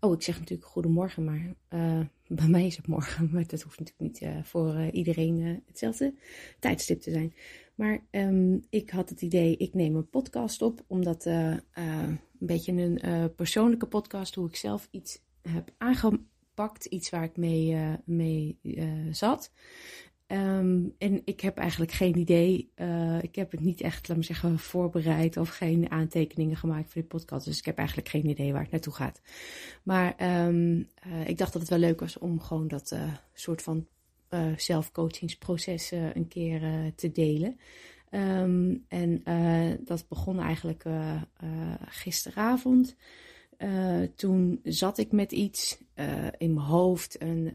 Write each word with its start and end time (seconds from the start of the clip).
Oh, 0.00 0.12
ik 0.12 0.22
zeg 0.22 0.38
natuurlijk 0.38 0.68
goedemorgen, 0.68 1.24
maar 1.24 1.54
uh, 1.70 2.00
bij 2.38 2.48
mij 2.48 2.66
is 2.66 2.76
het 2.76 2.86
morgen. 2.86 3.28
Maar 3.32 3.46
dat 3.46 3.62
hoeft 3.62 3.78
natuurlijk 3.78 4.20
niet 4.20 4.30
uh, 4.30 4.42
voor 4.42 4.74
uh, 4.74 4.86
iedereen 4.92 5.62
hetzelfde 5.66 6.14
tijdstip 6.58 7.00
te 7.00 7.10
zijn. 7.10 7.34
Maar 7.74 8.00
um, 8.10 8.64
ik 8.70 8.90
had 8.90 9.08
het 9.08 9.22
idee, 9.22 9.56
ik 9.56 9.74
neem 9.74 9.96
een 9.96 10.08
podcast 10.08 10.62
op, 10.62 10.84
omdat 10.86 11.24
een 11.24 12.20
beetje 12.38 12.72
een 12.72 13.34
persoonlijke 13.34 13.86
podcast, 13.86 14.34
hoe 14.34 14.48
ik 14.48 14.56
zelf 14.56 14.88
iets 14.90 15.22
heb 15.42 15.70
aangepakt, 15.78 16.84
iets 16.84 17.10
waar 17.10 17.24
ik 17.24 17.36
mee, 17.36 17.76
mee 18.04 18.58
zat. 19.10 19.52
Um, 20.32 20.94
en 20.98 21.22
ik 21.24 21.40
heb 21.40 21.56
eigenlijk 21.56 21.92
geen 21.92 22.18
idee. 22.18 22.72
Uh, 22.76 23.22
ik 23.22 23.34
heb 23.34 23.50
het 23.50 23.60
niet 23.60 23.80
echt, 23.80 24.08
laat 24.08 24.16
me 24.16 24.22
zeggen, 24.22 24.58
voorbereid 24.58 25.36
of 25.36 25.48
geen 25.48 25.90
aantekeningen 25.90 26.56
gemaakt 26.56 26.92
voor 26.92 27.00
dit 27.00 27.10
podcast. 27.10 27.44
Dus 27.44 27.58
ik 27.58 27.64
heb 27.64 27.78
eigenlijk 27.78 28.08
geen 28.08 28.28
idee 28.28 28.52
waar 28.52 28.62
het 28.62 28.70
naartoe 28.70 28.92
gaat. 28.92 29.20
Maar 29.82 30.14
um, 30.46 30.88
uh, 31.06 31.28
ik 31.28 31.38
dacht 31.38 31.52
dat 31.52 31.60
het 31.60 31.70
wel 31.70 31.78
leuk 31.78 32.00
was 32.00 32.18
om 32.18 32.40
gewoon 32.40 32.68
dat 32.68 32.90
uh, 32.92 33.14
soort 33.32 33.62
van 33.62 33.86
zelfcoachingsproces 34.56 35.90
een 35.90 36.28
keer 36.28 36.92
te 36.94 37.12
delen. 37.12 37.58
Um, 38.10 38.84
en 38.88 39.22
dat 39.84 40.08
begon 40.08 40.40
eigenlijk 40.40 40.84
gisteravond. 41.84 42.96
toen 44.14 44.60
zat 44.62 44.98
ik 44.98 45.12
met 45.12 45.32
iets 45.32 45.78
in 46.38 46.54
mijn 46.54 46.66
hoofd. 46.66 47.18
En 47.18 47.46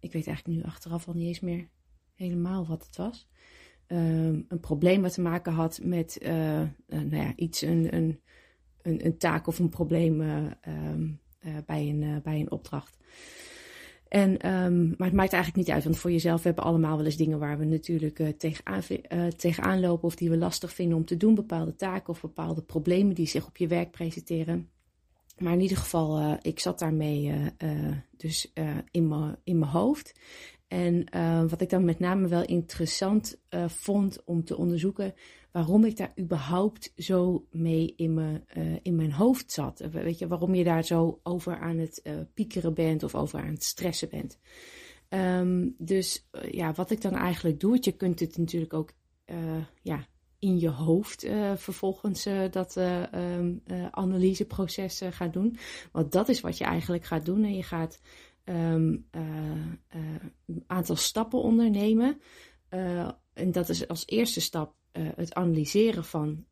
ik 0.00 0.12
weet 0.12 0.26
eigenlijk 0.26 0.46
nu 0.46 0.62
achteraf 0.62 1.08
al 1.08 1.14
niet 1.14 1.26
eens 1.26 1.40
meer 1.40 1.68
helemaal 2.18 2.66
wat 2.66 2.86
het 2.86 2.96
was. 2.96 3.28
Um, 3.86 4.44
een 4.48 4.60
probleem 4.60 5.02
wat 5.02 5.12
te 5.12 5.20
maken 5.20 5.52
had 5.52 5.80
met 5.82 6.18
uh, 6.22 6.60
uh, 6.60 6.66
nou 6.88 7.16
ja, 7.16 7.32
iets, 7.36 7.62
een, 7.62 7.94
een, 7.94 8.20
een, 8.82 9.06
een, 9.06 9.18
taak 9.18 9.46
of 9.46 9.58
een 9.58 9.68
probleem 9.68 10.20
uh, 10.20 10.36
um, 10.68 11.20
bij, 11.66 11.88
een, 11.88 12.20
bij 12.22 12.40
een 12.40 12.50
opdracht. 12.50 12.96
En, 14.08 14.30
um, 14.30 14.94
maar 14.98 15.06
het 15.06 15.16
maakt 15.16 15.32
eigenlijk 15.32 15.66
niet 15.66 15.74
uit, 15.74 15.84
want 15.84 15.98
voor 15.98 16.10
jezelf 16.10 16.42
hebben 16.42 16.62
we 16.62 16.70
allemaal 16.70 16.96
wel 16.96 17.04
eens 17.04 17.16
dingen 17.16 17.38
waar 17.38 17.58
we 17.58 17.64
natuurlijk 17.64 18.34
tegenaan, 18.38 18.82
tegenaan 19.36 19.80
lopen 19.80 20.04
of 20.04 20.16
die 20.16 20.30
we 20.30 20.36
lastig 20.36 20.72
vinden 20.72 20.96
om 20.96 21.04
te 21.04 21.16
doen. 21.16 21.34
Bepaalde 21.34 21.76
taken 21.76 22.08
of 22.08 22.20
bepaalde 22.20 22.62
problemen 22.62 23.14
die 23.14 23.26
zich 23.26 23.46
op 23.46 23.56
je 23.56 23.66
werk 23.66 23.90
presenteren. 23.90 24.68
Maar 25.38 25.52
in 25.52 25.60
ieder 25.60 25.76
geval, 25.76 26.38
ik 26.42 26.60
zat 26.60 26.78
daarmee 26.78 27.34
dus 28.16 28.52
in 28.90 29.08
mijn 29.44 29.70
hoofd. 29.70 30.20
En 30.68 31.06
uh, 31.14 31.44
wat 31.48 31.60
ik 31.60 31.70
dan 31.70 31.84
met 31.84 31.98
name 31.98 32.28
wel 32.28 32.44
interessant 32.44 33.40
uh, 33.50 33.68
vond 33.68 34.24
om 34.24 34.44
te 34.44 34.56
onderzoeken, 34.56 35.14
waarom 35.52 35.84
ik 35.84 35.96
daar 35.96 36.12
überhaupt 36.18 36.92
zo 36.96 37.46
mee 37.50 37.94
in, 37.96 38.14
me, 38.14 38.40
uh, 38.56 38.76
in 38.82 38.96
mijn 38.96 39.12
hoofd 39.12 39.52
zat. 39.52 39.82
Weet 39.90 40.18
je, 40.18 40.26
waarom 40.26 40.54
je 40.54 40.64
daar 40.64 40.84
zo 40.84 41.20
over 41.22 41.58
aan 41.58 41.78
het 41.78 42.02
piekeren 42.34 42.74
bent 42.74 43.02
of 43.02 43.14
over 43.14 43.40
aan 43.40 43.52
het 43.52 43.64
stressen 43.64 44.08
bent. 44.08 44.38
Um, 45.08 45.74
dus 45.78 46.28
ja, 46.50 46.72
wat 46.72 46.90
ik 46.90 47.00
dan 47.00 47.14
eigenlijk 47.14 47.60
doe, 47.60 47.78
je 47.80 47.92
kunt 47.92 48.20
het 48.20 48.36
natuurlijk 48.36 48.74
ook 48.74 48.92
ja, 49.82 50.06
in 50.38 50.58
je 50.58 50.68
hoofd 50.68 51.26
vervolgens 51.56 52.28
dat 52.50 52.76
um, 52.76 53.62
analyseproces 53.90 55.02
gaan 55.10 55.30
doen. 55.30 55.56
Want 55.92 56.12
dat 56.12 56.28
is 56.28 56.40
wat 56.40 56.58
je 56.58 56.64
eigenlijk 56.64 57.04
gaat 57.04 57.24
doen. 57.24 57.44
En 57.44 57.54
je 57.54 57.62
gaat 57.62 58.00
um, 58.48 59.06
uh, 59.16 60.02
aantal 60.66 60.96
stappen 60.96 61.42
ondernemen. 61.42 62.20
Uh, 62.70 63.10
en 63.32 63.52
dat 63.52 63.68
is 63.68 63.88
als 63.88 64.06
eerste 64.06 64.40
stap 64.40 64.74
het 64.92 65.34
analyseren 65.34 66.04
van 66.04 66.44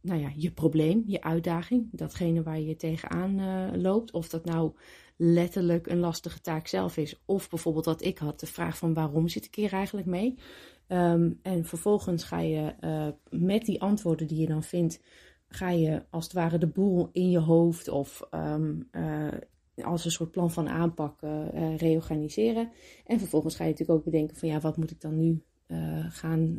nou 0.00 0.20
ja, 0.20 0.32
je 0.36 0.50
probleem, 0.50 1.02
je 1.06 1.22
uitdaging, 1.22 1.88
datgene 1.90 2.42
waar 2.42 2.60
je 2.60 2.76
tegenaan 2.76 3.80
loopt. 3.80 4.12
Of 4.12 4.28
dat 4.28 4.44
nou 4.44 4.72
letterlijk 5.16 5.86
een 5.86 5.98
lastige 5.98 6.40
taak 6.40 6.66
zelf 6.66 6.96
is. 6.96 7.22
Of 7.24 7.48
bijvoorbeeld 7.48 7.84
wat 7.84 8.02
ik 8.02 8.18
had, 8.18 8.40
de 8.40 8.46
vraag 8.46 8.78
van 8.78 8.94
waarom 8.94 9.28
zit 9.28 9.44
ik 9.44 9.54
hier 9.54 9.72
eigenlijk 9.72 10.06
mee? 10.06 10.38
Um, 10.88 11.38
en 11.42 11.64
vervolgens 11.64 12.24
ga 12.24 12.40
je 12.40 12.74
met 13.30 13.64
die 13.64 13.80
antwoorden 13.80 14.26
die 14.26 14.40
je 14.40 14.46
dan 14.46 14.62
vindt, 14.62 15.00
ga 15.48 15.70
je 15.70 16.04
als 16.10 16.24
het 16.24 16.32
ware 16.32 16.58
de 16.58 16.68
boel 16.68 17.08
in 17.12 17.30
je 17.30 17.38
hoofd 17.38 17.88
of 17.88 18.22
um, 18.30 18.88
als 19.76 20.04
een 20.04 20.10
soort 20.10 20.30
plan 20.30 20.50
van 20.50 20.68
aanpak 20.68 21.22
uh, 21.22 21.76
reorganiseren. 21.76 22.70
En 23.06 23.18
vervolgens 23.18 23.56
ga 23.56 23.64
je 23.64 23.70
natuurlijk 23.70 23.98
ook 23.98 24.04
bedenken 24.04 24.36
van 24.36 24.48
ja, 24.48 24.60
wat 24.60 24.76
moet 24.76 24.90
ik 24.90 25.00
dan 25.00 25.16
nu 25.16 25.42
uh, 25.66 26.06
gaan, 26.08 26.58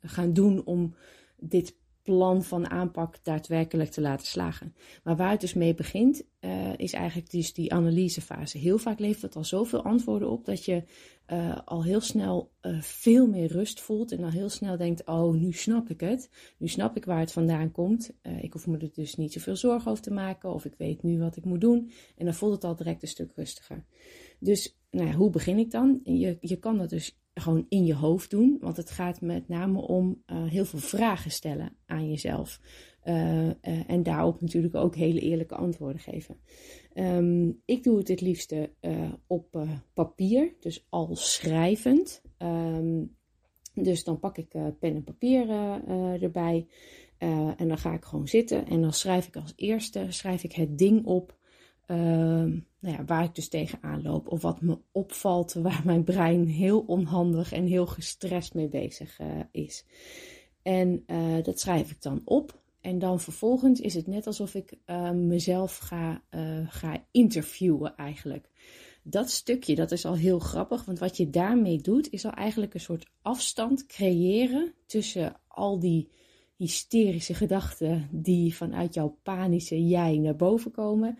gaan 0.00 0.32
doen 0.32 0.64
om 0.64 0.94
dit 1.36 1.79
plan 2.02 2.42
van 2.42 2.70
aanpak 2.70 3.24
daadwerkelijk 3.24 3.90
te 3.90 4.00
laten 4.00 4.26
slagen. 4.26 4.74
Maar 5.02 5.16
waar 5.16 5.30
het 5.30 5.40
dus 5.40 5.54
mee 5.54 5.74
begint, 5.74 6.22
uh, 6.40 6.72
is 6.76 6.92
eigenlijk 6.92 7.30
dus 7.30 7.52
die 7.52 7.72
analysefase. 7.72 8.58
Heel 8.58 8.78
vaak 8.78 8.98
levert 8.98 9.20
dat 9.20 9.36
al 9.36 9.44
zoveel 9.44 9.82
antwoorden 9.82 10.30
op 10.30 10.44
dat 10.44 10.64
je 10.64 10.82
uh, 11.32 11.58
al 11.64 11.84
heel 11.84 12.00
snel 12.00 12.50
uh, 12.62 12.80
veel 12.80 13.26
meer 13.26 13.52
rust 13.52 13.80
voelt 13.80 14.12
en 14.12 14.24
al 14.24 14.30
heel 14.30 14.48
snel 14.48 14.76
denkt: 14.76 15.06
Oh, 15.06 15.34
nu 15.34 15.52
snap 15.52 15.90
ik 15.90 16.00
het. 16.00 16.30
Nu 16.58 16.68
snap 16.68 16.96
ik 16.96 17.04
waar 17.04 17.20
het 17.20 17.32
vandaan 17.32 17.70
komt. 17.70 18.12
ik 18.40 18.52
hoef 18.52 18.66
me 18.66 18.78
er 18.78 18.90
dus 18.92 19.16
niet 19.16 19.32
zoveel 19.32 19.56
zorgen 19.56 19.90
over 19.90 20.02
te 20.02 20.12
maken, 20.12 20.52
of 20.52 20.64
ik 20.64 20.74
weet 20.78 21.02
nu 21.02 21.18
wat 21.18 21.36
ik 21.36 21.44
moet 21.44 21.60
doen. 21.60 21.90
En 22.16 22.24
dan 22.24 22.34
voelt 22.34 22.52
het 22.52 22.64
al 22.64 22.76
direct 22.76 23.02
een 23.02 23.08
stuk 23.08 23.32
rustiger. 23.34 23.84
Dus 24.38 24.78
nou 24.90 25.12
hoe 25.12 25.30
begin 25.30 25.58
ik 25.58 25.70
dan? 25.70 26.00
Je, 26.04 26.36
je 26.40 26.56
kan 26.56 26.78
dat 26.78 26.90
dus 26.90 27.19
gewoon 27.40 27.66
in 27.68 27.84
je 27.84 27.94
hoofd 27.94 28.30
doen. 28.30 28.58
Want 28.60 28.76
het 28.76 28.90
gaat 28.90 29.20
met 29.20 29.48
name 29.48 29.80
om 29.80 30.22
uh, 30.26 30.44
heel 30.44 30.64
veel 30.64 30.78
vragen 30.78 31.30
stellen 31.30 31.76
aan 31.86 32.08
jezelf. 32.08 32.60
Uh, 33.04 33.46
uh, 33.46 33.52
en 33.86 34.02
daarop 34.02 34.40
natuurlijk 34.40 34.74
ook 34.74 34.94
hele 34.94 35.20
eerlijke 35.20 35.54
antwoorden 35.54 36.00
geven. 36.00 36.36
Um, 36.94 37.60
ik 37.64 37.82
doe 37.82 37.98
het 37.98 38.08
het 38.08 38.20
liefste 38.20 38.70
op 39.26 39.66
papier, 39.94 40.54
dus 40.60 40.86
al 40.88 41.16
schrijvend. 41.16 42.22
Um, 42.38 43.16
dus 43.74 44.04
dan 44.04 44.18
pak 44.18 44.38
ik 44.38 44.48
pen 44.48 44.94
en 44.94 45.04
papier 45.04 45.50
erbij. 46.22 46.66
en 47.56 47.68
dan 47.68 47.78
ga 47.78 47.94
ik 47.94 48.04
gewoon 48.04 48.28
zitten. 48.28 48.66
En 48.66 48.80
dan 48.80 48.92
schrijf 48.92 49.26
ik 49.26 49.36
als 49.36 49.52
eerste 49.56 50.06
schrijf 50.08 50.44
ik 50.44 50.52
het 50.52 50.78
ding 50.78 51.06
op 51.06 51.38
uh, 51.90 52.44
nou 52.80 52.96
ja, 52.96 53.04
waar 53.04 53.24
ik 53.24 53.34
dus 53.34 53.48
tegenaan 53.48 54.02
loop. 54.02 54.28
Of 54.28 54.42
wat 54.42 54.60
me 54.60 54.78
opvalt, 54.92 55.52
waar 55.52 55.82
mijn 55.84 56.04
brein 56.04 56.46
heel 56.46 56.80
onhandig 56.80 57.52
en 57.52 57.66
heel 57.66 57.86
gestrest 57.86 58.54
mee 58.54 58.68
bezig 58.68 59.20
uh, 59.20 59.26
is. 59.50 59.84
En 60.62 61.04
uh, 61.06 61.42
dat 61.42 61.60
schrijf 61.60 61.90
ik 61.90 62.02
dan 62.02 62.22
op. 62.24 62.58
En 62.80 62.98
dan 62.98 63.20
vervolgens 63.20 63.80
is 63.80 63.94
het 63.94 64.06
net 64.06 64.26
alsof 64.26 64.54
ik 64.54 64.74
uh, 64.86 65.10
mezelf 65.10 65.76
ga, 65.76 66.22
ga 66.68 67.04
interviewen 67.10 67.96
eigenlijk. 67.96 68.48
Dat 69.02 69.30
stukje, 69.30 69.74
dat 69.74 69.90
is 69.90 70.04
al 70.04 70.16
heel 70.16 70.38
grappig. 70.38 70.84
Want 70.84 70.98
wat 70.98 71.16
je 71.16 71.30
daarmee 71.30 71.80
doet, 71.80 72.10
is 72.10 72.24
al 72.24 72.32
eigenlijk 72.32 72.74
een 72.74 72.80
soort 72.80 73.10
afstand 73.22 73.86
creëren 73.86 74.74
tussen 74.86 75.36
al 75.48 75.78
die 75.78 76.10
hysterische 76.56 77.34
gedachten 77.34 78.08
die 78.10 78.56
vanuit 78.56 78.94
jouw 78.94 79.18
panische 79.22 79.86
jij 79.86 80.18
naar 80.18 80.36
boven 80.36 80.70
komen. 80.70 81.18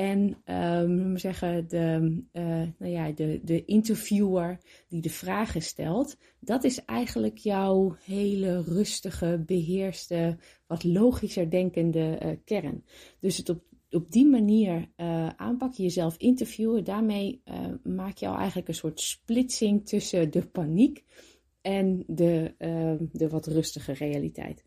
En 0.00 0.36
um, 0.44 1.18
zeggen, 1.18 1.68
de, 1.68 2.22
uh, 2.32 2.42
nou 2.78 2.92
ja, 2.92 3.12
de, 3.12 3.40
de 3.44 3.64
interviewer 3.64 4.58
die 4.88 5.00
de 5.00 5.10
vragen 5.10 5.62
stelt, 5.62 6.16
dat 6.38 6.64
is 6.64 6.84
eigenlijk 6.84 7.38
jouw 7.38 7.96
hele 8.04 8.62
rustige, 8.62 9.42
beheerste, 9.46 10.38
wat 10.66 10.84
logischer 10.84 11.50
denkende 11.50 12.20
uh, 12.22 12.30
kern. 12.44 12.84
Dus 13.18 13.36
het 13.36 13.48
op, 13.48 13.62
op 13.90 14.10
die 14.10 14.26
manier 14.26 14.88
uh, 14.96 15.28
aanpakken, 15.36 15.84
jezelf 15.84 16.16
interviewen, 16.16 16.84
daarmee 16.84 17.42
maak 17.82 18.16
je 18.16 18.28
al 18.28 18.36
eigenlijk 18.36 18.68
een 18.68 18.74
soort 18.74 19.00
splitsing 19.00 19.86
tussen 19.86 20.30
de 20.30 20.46
paniek 20.46 21.04
en 21.60 22.04
de, 22.06 22.54
ehm, 22.58 23.04
de 23.12 23.28
wat 23.28 23.46
rustige 23.46 23.92
realiteit. 23.92 24.64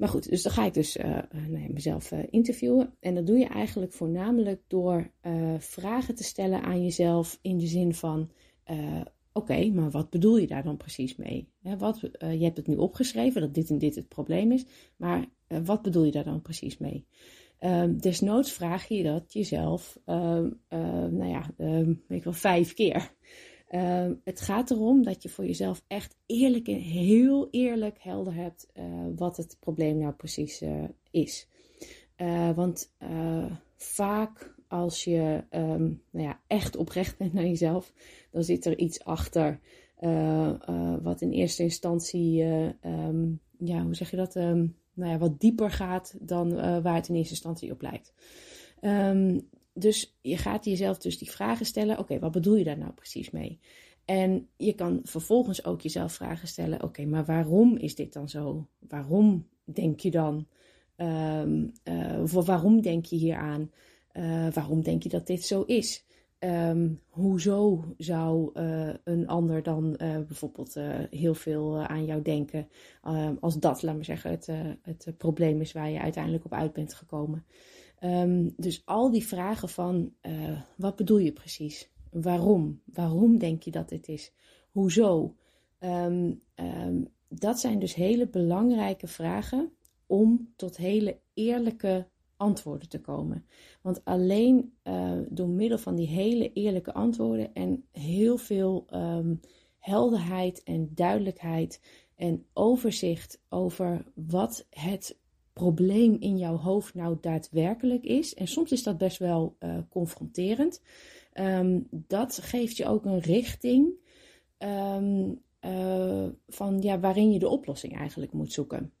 Maar 0.00 0.08
goed, 0.08 0.28
dus 0.28 0.42
dan 0.42 0.52
ga 0.52 0.64
ik 0.64 0.74
dus 0.74 0.96
uh, 0.96 1.18
nou 1.48 1.72
mezelf 1.72 2.12
uh, 2.12 2.18
interviewen. 2.30 2.94
En 3.00 3.14
dat 3.14 3.26
doe 3.26 3.38
je 3.38 3.46
eigenlijk 3.46 3.92
voornamelijk 3.92 4.62
door 4.66 5.10
vragen 5.58 6.14
te 6.14 6.24
stellen 6.24 6.62
aan 6.62 6.82
jezelf 6.82 7.38
in 7.42 7.58
de 7.58 7.66
zin 7.66 7.94
van: 7.94 8.30
oké, 9.32 9.70
maar 9.70 9.90
wat 9.90 10.10
bedoel 10.10 10.38
je 10.38 10.46
daar 10.46 10.62
dan 10.62 10.76
precies 10.76 11.16
mee? 11.16 11.48
Wat, 11.78 12.00
je 12.18 12.44
hebt 12.44 12.56
het 12.56 12.66
nu 12.66 12.76
opgeschreven 12.76 13.40
dat 13.40 13.54
dit 13.54 13.70
en 13.70 13.78
dit 13.78 13.94
het 13.94 14.08
probleem 14.08 14.52
is, 14.52 14.64
maar 14.96 15.28
wat 15.64 15.82
bedoel 15.82 16.04
je 16.04 16.10
daar 16.12 16.24
dan 16.24 16.42
precies 16.42 16.78
mee? 16.78 17.06
Um, 17.60 17.98
desnoods 17.98 18.52
vraag 18.52 18.88
je 18.88 19.02
dat 19.02 19.32
jezelf, 19.32 19.98
um, 20.06 20.60
nou 21.10 21.26
ja, 21.26 21.50
ik 22.08 22.24
wel, 22.24 22.32
vijf 22.32 22.74
keer. 22.74 23.14
Het 24.24 24.40
gaat 24.40 24.70
erom 24.70 25.02
dat 25.02 25.22
je 25.22 25.28
voor 25.28 25.46
jezelf 25.46 25.82
echt 25.86 26.16
eerlijk 26.26 26.68
en 26.68 26.78
heel 26.78 27.48
eerlijk 27.50 27.98
helder 28.00 28.34
hebt 28.34 28.68
uh, 28.74 28.84
wat 29.16 29.36
het 29.36 29.56
probleem 29.60 29.98
nou 29.98 30.12
precies 30.12 30.62
uh, 30.62 30.84
is. 31.10 31.48
Uh, 32.16 32.50
want 32.50 32.92
vaak 33.76 34.54
als 34.68 35.04
je 35.04 35.44
nou 35.50 35.98
ja, 36.10 36.40
echt 36.46 36.76
oprecht 36.76 37.18
bent 37.18 37.32
naar 37.32 37.44
jezelf, 37.44 37.92
dan 38.30 38.44
zit 38.44 38.66
er 38.66 38.78
iets 38.78 39.04
achter 39.04 39.60
wat 41.02 41.20
in 41.20 41.30
eerste 41.30 41.62
instantie, 41.62 42.44
um, 42.82 43.40
ja, 43.58 43.82
hoe 43.82 43.94
zeg 43.94 44.10
je 44.10 44.16
dat? 44.16 44.34
nou 44.34 45.10
ja, 45.12 45.18
wat 45.18 45.40
dieper 45.40 45.70
gaat 45.70 46.16
dan 46.20 46.54
waar 46.82 46.94
het 46.94 47.08
in 47.08 47.14
eerste 47.14 47.34
instantie 47.34 47.72
op 47.72 47.82
lijkt. 47.82 48.12
Dus 49.80 50.16
je 50.20 50.36
gaat 50.36 50.64
jezelf 50.64 50.98
dus 50.98 51.18
die 51.18 51.30
vragen 51.30 51.66
stellen. 51.66 51.98
Oké, 51.98 52.18
wat 52.18 52.32
bedoel 52.32 52.56
je 52.56 52.64
daar 52.64 52.78
nou 52.78 52.92
precies 52.92 53.30
mee? 53.30 53.60
En 54.04 54.48
je 54.56 54.72
kan 54.72 55.00
vervolgens 55.04 55.64
ook 55.64 55.80
jezelf 55.80 56.12
vragen 56.12 56.48
stellen. 56.48 56.82
Oké, 56.82 57.04
maar 57.04 57.24
waarom 57.24 57.76
is 57.76 57.94
dit 57.94 58.12
dan 58.12 58.28
zo? 58.28 58.66
Waarom 58.78 59.46
denk 59.64 60.00
je 60.00 60.10
dan? 60.10 60.46
Um, 60.96 61.72
uh, 61.84 62.22
of 62.22 62.32
waarom 62.32 62.80
denk 62.80 63.04
je 63.04 63.16
hier 63.16 63.36
aan? 63.36 63.70
Uh, 64.12 64.48
waarom 64.52 64.82
denk 64.82 65.02
je 65.02 65.08
dat 65.08 65.26
dit 65.26 65.44
zo 65.44 65.62
is? 65.62 66.04
Um, 66.38 67.00
hoezo 67.08 67.84
zou 67.96 68.50
uh, 68.54 68.90
een 69.04 69.26
ander 69.26 69.62
dan 69.62 69.96
bijvoorbeeld 69.98 70.76
heel 71.10 71.34
veel 71.34 71.78
aan 71.78 72.04
jou 72.04 72.22
denken, 72.22 72.68
ehm, 73.02 73.34
als 73.40 73.58
dat, 73.58 73.82
laat 73.82 73.94
maar 73.94 74.04
zeggen, 74.04 74.30
het, 74.30 74.46
het 74.82 75.16
probleem 75.16 75.60
is 75.60 75.72
waar 75.72 75.90
je 75.90 76.00
uiteindelijk 76.00 76.44
op 76.44 76.52
uit 76.52 76.72
bent 76.72 76.94
gekomen. 76.94 77.44
Um, 78.04 78.54
dus 78.56 78.82
al 78.84 79.10
die 79.10 79.26
vragen 79.26 79.68
van, 79.68 80.12
wat 80.76 80.96
bedoel 80.96 81.18
je 81.18 81.32
precies? 81.32 81.90
Waarom? 82.10 82.80
Waarom 82.84 83.38
denk 83.38 83.62
je 83.62 83.70
dat 83.70 83.88
dit 83.88 84.08
is? 84.08 84.32
Hoezo? 84.70 85.34
dat 87.28 87.60
zijn 87.60 87.78
dus 87.78 87.94
hele 87.94 88.28
belangrijke 88.28 89.06
vragen 89.06 89.72
om 90.06 90.52
tot 90.56 90.76
hele 90.76 91.20
eerlijke 91.34 92.08
antwoorden 92.36 92.88
te 92.88 93.00
komen. 93.00 93.46
Want 93.82 94.04
alleen 94.04 94.72
uh, 94.84 95.18
door 95.28 95.48
middel 95.48 95.78
van 95.78 95.94
die 95.94 96.08
hele 96.08 96.52
eerlijke 96.52 96.92
antwoorden 96.92 97.54
en 97.54 97.84
heel 97.92 98.36
veel 98.36 98.86
helderheid 99.78 100.62
en 100.62 100.90
duidelijkheid 100.94 101.80
en 102.16 102.46
overzicht 102.52 103.42
over 103.48 104.04
wat 104.14 104.66
het 104.70 105.18
probleem 105.60 106.16
in 106.20 106.38
jouw 106.38 106.56
hoofd 106.56 106.94
nou 106.94 107.16
daadwerkelijk 107.20 108.04
is. 108.04 108.34
En 108.34 108.46
soms 108.46 108.72
is 108.72 108.82
dat 108.82 108.98
best 108.98 109.18
wel 109.18 109.56
uh, 109.60 109.78
confronterend. 109.88 110.82
Um, 111.34 111.86
dat 111.90 112.38
geeft 112.42 112.76
je 112.76 112.86
ook 112.86 113.04
een 113.04 113.18
richting 113.20 113.88
um, 114.58 115.40
uh, 115.60 116.26
van 116.48 116.80
ja, 116.80 117.00
waarin 117.00 117.32
je 117.32 117.38
de 117.38 117.48
oplossing 117.48 117.96
eigenlijk 117.96 118.32
moet 118.32 118.52
zoeken. 118.52 118.92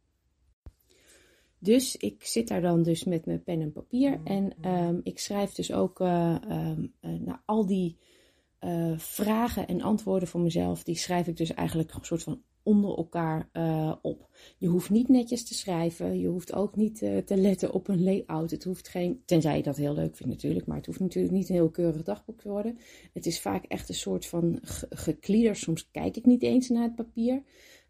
Dus 1.58 1.96
ik 1.96 2.24
zit 2.24 2.48
daar 2.48 2.60
dan 2.60 2.82
dus 2.82 3.04
met 3.04 3.26
mijn 3.26 3.42
pen 3.42 3.60
en 3.60 3.72
papier 3.72 4.20
en 4.24 4.68
um, 4.68 5.00
ik 5.02 5.18
schrijf 5.18 5.52
dus 5.52 5.72
ook 5.72 6.00
uh, 6.00 6.36
uh, 6.48 6.76
nou, 7.00 7.38
al 7.44 7.66
die 7.66 7.96
vragen 8.96 9.66
en 9.66 9.80
antwoorden 9.80 10.28
voor 10.28 10.40
mezelf, 10.40 10.82
die 10.82 10.96
schrijf 10.96 11.26
ik 11.26 11.36
dus 11.36 11.54
eigenlijk 11.54 11.94
een 11.94 12.04
soort 12.04 12.22
van 12.22 12.42
onder 12.62 12.96
elkaar 12.96 13.48
op. 14.02 14.28
Je 14.58 14.66
hoeft 14.66 14.90
niet 14.90 15.08
netjes 15.08 15.44
te 15.44 15.54
schrijven, 15.54 16.20
je 16.20 16.28
hoeft 16.28 16.52
ook 16.54 16.76
niet 16.76 16.98
te 16.98 17.36
letten 17.36 17.72
op 17.72 17.88
een 17.88 18.02
layout. 18.02 18.50
Het 18.50 18.64
hoeft 18.64 18.88
geen, 18.88 19.22
tenzij 19.24 19.56
je 19.56 19.62
dat 19.62 19.76
heel 19.76 19.94
leuk 19.94 20.16
vindt 20.16 20.32
natuurlijk, 20.32 20.66
maar 20.66 20.76
het 20.76 20.86
hoeft 20.86 21.00
natuurlijk 21.00 21.34
niet 21.34 21.48
een 21.48 21.54
heel 21.54 21.70
keurig 21.70 22.02
dagboek 22.02 22.40
te 22.40 22.48
worden. 22.48 22.78
Het 23.12 23.26
is 23.26 23.40
vaak 23.40 23.64
echt 23.64 23.88
een 23.88 23.94
soort 23.94 24.26
van 24.26 24.58
geklieder. 24.90 25.56
Soms 25.56 25.90
kijk 25.90 26.16
ik 26.16 26.26
niet 26.26 26.42
eens 26.42 26.68
naar 26.68 26.82
het 26.82 26.94
papier. 26.94 27.42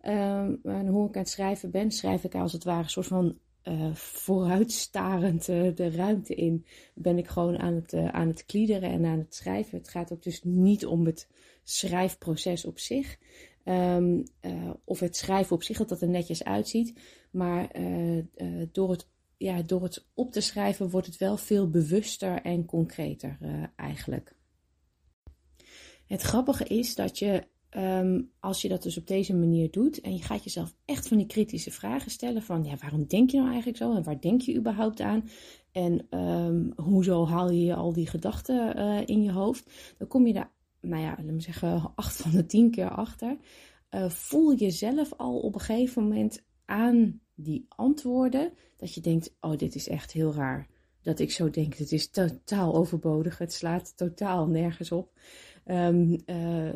Um, 0.07 0.61
en 0.63 0.87
hoe 0.87 1.09
ik 1.09 1.15
aan 1.15 1.23
het 1.23 1.31
schrijven 1.31 1.71
ben, 1.71 1.91
schrijf 1.91 2.25
ik 2.25 2.35
als 2.35 2.53
het 2.53 2.65
ware 2.65 2.83
een 2.83 2.91
soort 2.91 3.07
van 3.07 3.39
uh, 3.65 3.95
vooruitstarend 3.95 5.49
uh, 5.49 5.75
de 5.75 5.91
ruimte 5.91 6.35
in, 6.35 6.67
ben 6.95 7.19
ik 7.19 7.29
gewoon 7.29 7.59
aan 7.59 7.75
het, 7.75 7.93
uh, 7.93 8.09
aan 8.09 8.29
het 8.29 8.45
kliederen 8.45 8.91
en 8.91 9.05
aan 9.05 9.19
het 9.19 9.35
schrijven. 9.35 9.79
Het 9.79 9.89
gaat 9.89 10.13
ook 10.13 10.23
dus 10.23 10.43
niet 10.43 10.87
om 10.87 11.07
het 11.07 11.29
schrijfproces 11.65 12.65
op 12.65 12.79
zich. 12.79 13.19
Um, 13.65 14.25
of 14.85 15.01
het 15.01 15.17
schrijven 15.17 15.57
op 15.57 15.63
zich, 15.63 15.79
dat 15.79 15.89
dat 15.89 16.03
er 16.03 16.09
netjes 16.09 16.45
uitziet. 16.45 17.01
Maar 17.31 17.71
door, 18.73 18.91
het, 18.91 19.09
ja, 19.37 19.63
door 19.63 19.83
het 19.83 20.07
op 20.15 20.33
te 20.33 20.41
schrijven 20.41 20.91
wordt 20.91 21.07
het 21.07 21.17
wel 21.17 21.37
veel 21.37 21.71
bewuster 21.71 22.43
en 22.43 22.65
concreter 22.65 23.39
eigenlijk. 23.77 24.37
Het 26.07 26.23
grappige 26.23 26.65
is 26.65 26.95
dat 26.95 27.19
je 27.19 27.49
Um, 27.77 28.31
als 28.41 28.63
je 28.63 28.69
dat 28.69 28.83
dus 28.83 28.99
op 28.99 29.07
deze 29.07 29.35
manier 29.35 29.71
doet 29.71 30.01
en 30.01 30.13
je 30.13 30.23
gaat 30.23 30.45
jezelf 30.45 30.75
echt 30.85 31.09
van 31.09 31.17
die 31.17 31.27
kritische 31.27 31.71
vragen 31.71 32.11
stellen 32.11 32.43
van 32.43 32.65
ja, 32.65 32.77
waarom 32.81 33.07
denk 33.07 33.31
je 33.31 33.37
nou 33.37 33.49
eigenlijk 33.49 33.79
zo 33.79 33.95
en 33.95 34.03
waar 34.03 34.21
denk 34.21 34.41
je 34.41 34.57
überhaupt 34.57 35.01
aan 35.01 35.29
en 35.73 36.19
um, 36.19 36.73
hoezo 36.77 37.27
haal 37.27 37.51
je 37.51 37.75
al 37.75 37.93
die 37.93 38.07
gedachten 38.07 38.77
in 39.07 39.23
je 39.23 39.33
hoofd, 39.33 39.71
dan 39.99 40.09
kom 40.09 40.27
je 40.27 40.33
daar, 40.33 40.53
nou 40.81 41.03
ja, 41.03 41.09
laat 41.09 41.35
me 41.35 41.41
zeggen, 41.41 41.93
acht 41.95 42.17
van 42.17 42.31
de 42.31 42.47
tien 42.47 42.71
keer 42.71 42.91
achter. 42.91 43.37
Uh, 43.91 44.11
voel 44.11 44.55
jezelf 44.55 45.13
al 45.17 45.41
op 45.41 45.55
een 45.55 45.61
gegeven 45.61 46.03
moment 46.03 46.43
aan 46.65 47.21
die 47.35 47.67
antwoorden 47.69 48.53
dat 48.77 48.95
je 48.95 49.01
denkt, 49.01 49.37
oh 49.41 49.57
dit 49.57 49.75
is 49.75 49.89
echt 49.89 50.13
heel 50.13 50.35
raar 50.35 50.69
dat 51.03 51.19
ik 51.19 51.31
zo 51.31 51.51
denk. 51.51 51.75
Het 51.75 51.93
is 51.93 52.11
totaal 52.11 52.75
overbodig, 52.75 53.39
het 53.39 53.53
slaat 53.53 53.97
totaal 53.97 54.47
nergens 54.47 54.93
op. 54.93 55.19
Um, 55.67 56.19
uh, 56.27 56.73